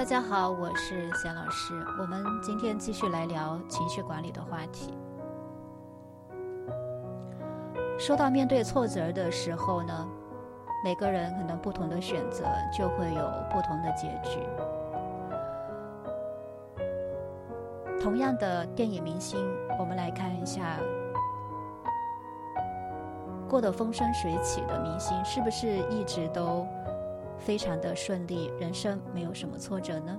[0.00, 1.74] 大家好，我是贤老师。
[2.00, 4.94] 我们今天继续来聊情绪管理的话题。
[7.98, 10.08] 说到面对挫折的时候呢，
[10.82, 14.40] 每个人可能不同的选择就会有不同的结局。
[18.00, 19.38] 同样的电影明星，
[19.78, 20.78] 我们来看一下，
[23.46, 26.66] 过得风生水起的明星，是不是一直都？
[27.40, 30.16] 非常的顺利，人生没有什么挫折呢。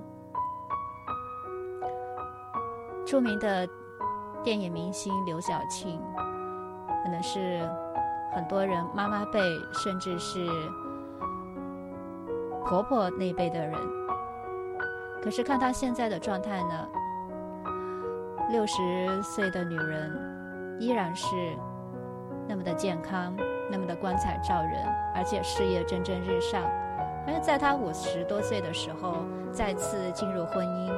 [3.06, 3.68] 著名的
[4.42, 6.00] 电影明星刘晓庆，
[7.04, 7.66] 可能是
[8.34, 9.40] 很多人妈妈辈，
[9.72, 10.46] 甚至是
[12.66, 13.78] 婆婆那辈的人。
[15.22, 16.88] 可是看她现在的状态呢，
[18.50, 21.26] 六十岁的女人依然是
[22.48, 23.34] 那么的健康，
[23.70, 24.84] 那么的光彩照人，
[25.14, 26.62] 而且事业蒸蒸日上。
[27.26, 30.92] 而在她五十多岁的时候，再次进入婚姻，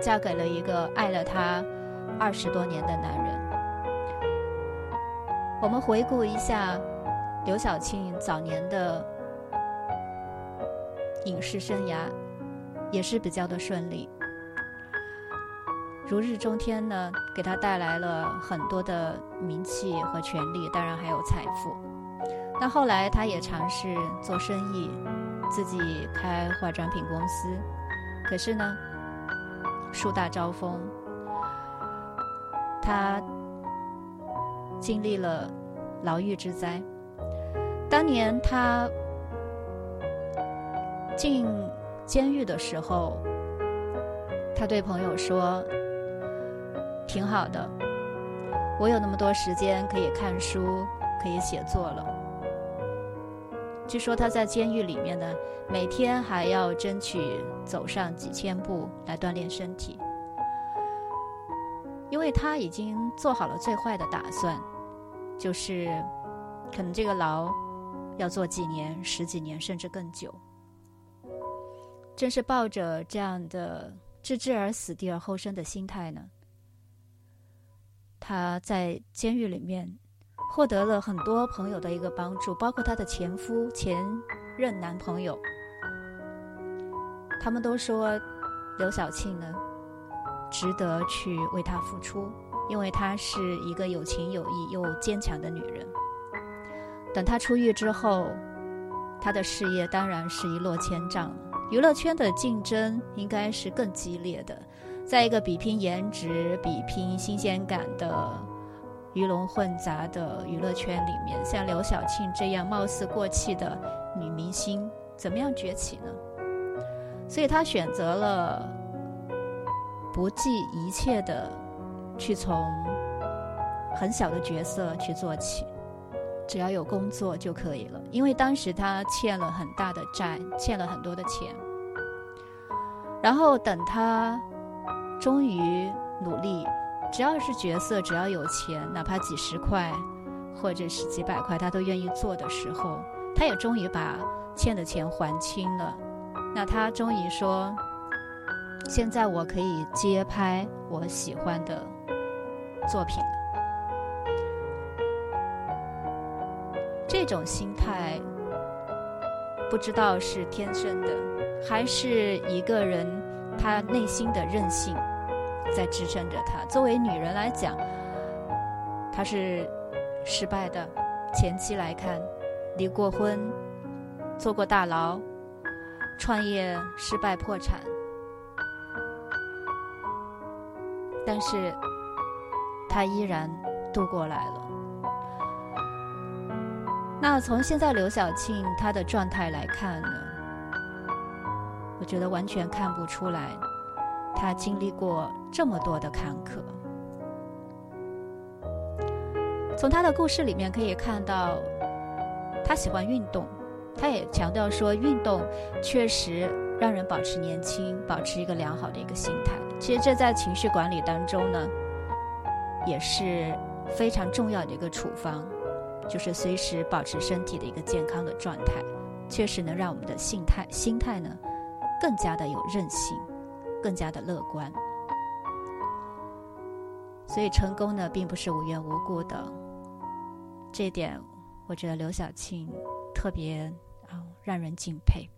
[0.00, 1.62] 嫁给了一个爱了她
[2.18, 3.38] 二十多年的男人。
[5.60, 6.78] 我们回顾一下
[7.44, 9.04] 刘晓庆早年的
[11.24, 11.96] 影视生涯，
[12.92, 14.08] 也是比较的顺利，
[16.06, 21.87] 如日中天呢，给她带来了很多的名气和权利，当然还有财富。
[22.60, 24.90] 那后来，他也尝试做生意，
[25.48, 25.78] 自己
[26.12, 27.48] 开化妆品公司。
[28.28, 28.76] 可是呢，
[29.92, 30.78] 树大招风，
[32.82, 33.22] 他
[34.80, 35.48] 经历了
[36.02, 36.82] 牢狱之灾。
[37.88, 38.88] 当年他
[41.16, 41.46] 进
[42.04, 43.16] 监狱的时候，
[44.54, 45.64] 他对朋友说
[47.06, 47.70] ：“挺好的，
[48.80, 50.84] 我有那么多时间可以看书，
[51.22, 52.04] 可以写作了。”
[53.88, 55.34] 据说他在监狱里面呢，
[55.66, 57.18] 每天还要争取
[57.64, 59.98] 走上几千步来锻炼身体，
[62.10, 64.60] 因为他已经做好了最坏的打算，
[65.38, 65.86] 就是
[66.70, 67.50] 可能这个牢
[68.18, 70.34] 要坐几年、十几年，甚至更久。
[72.14, 76.28] 正是抱着这样的置之而死地而后生的心态呢，
[78.20, 79.98] 他在监狱里面。
[80.50, 84.04] 获得了很多朋友的一个帮助，包括她的前夫、前
[84.56, 85.38] 任男朋友，
[87.40, 88.18] 他们都说
[88.78, 89.54] 刘晓庆呢
[90.50, 92.26] 值得去为她付出，
[92.68, 95.86] 因为她是一个有情有义又坚强的女人。
[97.14, 98.26] 等她出狱之后，
[99.20, 101.30] 她的事业当然是一落千丈，
[101.70, 104.60] 娱乐圈的竞争应该是更激烈的，
[105.04, 108.57] 在一个比拼颜值、比拼新鲜感的。
[109.14, 113.76] 鱼龙混杂的娱乐圈里面，像刘晓庆这样貌似过气的
[114.16, 116.10] 女明星，怎么样崛起呢？
[117.26, 118.68] 所以她选择了
[120.12, 121.50] 不计一切的
[122.16, 122.64] 去从
[123.96, 125.64] 很小的角色去做起，
[126.46, 128.00] 只要有工作就可以了。
[128.10, 131.54] 因为当时她欠了很大的债，欠了很多的钱。
[133.22, 134.40] 然后等她
[135.18, 135.90] 终于
[136.22, 136.64] 努力。
[137.10, 139.92] 只要是角色，只要有钱，哪怕几十块，
[140.54, 143.00] 或者是几百块，他都愿意做的时候，
[143.34, 144.16] 他也终于把
[144.54, 145.96] 欠的钱还清了。
[146.54, 147.74] 那他终于说
[148.88, 151.82] ：“现在我可以接拍我喜欢的
[152.90, 153.30] 作品了。”
[157.08, 158.20] 这种心态，
[159.70, 161.08] 不知道是天生的，
[161.66, 163.06] 还是一个人
[163.58, 164.94] 他内心的韧性。
[165.74, 166.64] 在支撑着她。
[166.66, 167.76] 作为女人来讲，
[169.12, 169.68] 她是
[170.24, 170.88] 失败的。
[171.34, 172.18] 前期来看，
[172.78, 173.38] 离过婚，
[174.38, 175.20] 坐过大牢，
[176.18, 177.78] 创业失败破产，
[181.26, 181.74] 但是
[182.88, 183.50] 她依然
[183.92, 184.62] 度过来了。
[187.20, 190.08] 那从现在刘晓庆她的状态来看呢，
[192.00, 193.50] 我觉得完全看不出来。
[194.40, 196.60] 他经历过这么多的坎坷，
[199.76, 201.56] 从他的故事里面可以看到，
[202.64, 203.44] 他喜欢运动，
[203.96, 205.42] 他也强调说，运动
[205.82, 206.48] 确实
[206.78, 209.54] 让人保持年轻，保持一个良好的一个心态。
[209.80, 211.68] 其实这在情绪管理当中呢，
[212.86, 213.52] 也是
[213.88, 215.44] 非常重要的一个处方，
[216.08, 218.74] 就是随时保持身体的一个健康的状态，
[219.28, 221.28] 确实能让我们的心态心态呢
[222.00, 223.18] 更加的有韧性。
[223.82, 224.72] 更加的乐观，
[227.26, 229.52] 所以成功呢，并不是无缘无故的。
[230.72, 231.20] 这点，
[231.66, 232.68] 我觉得刘晓庆
[233.14, 233.72] 特别
[234.08, 235.28] 啊，让人敬佩。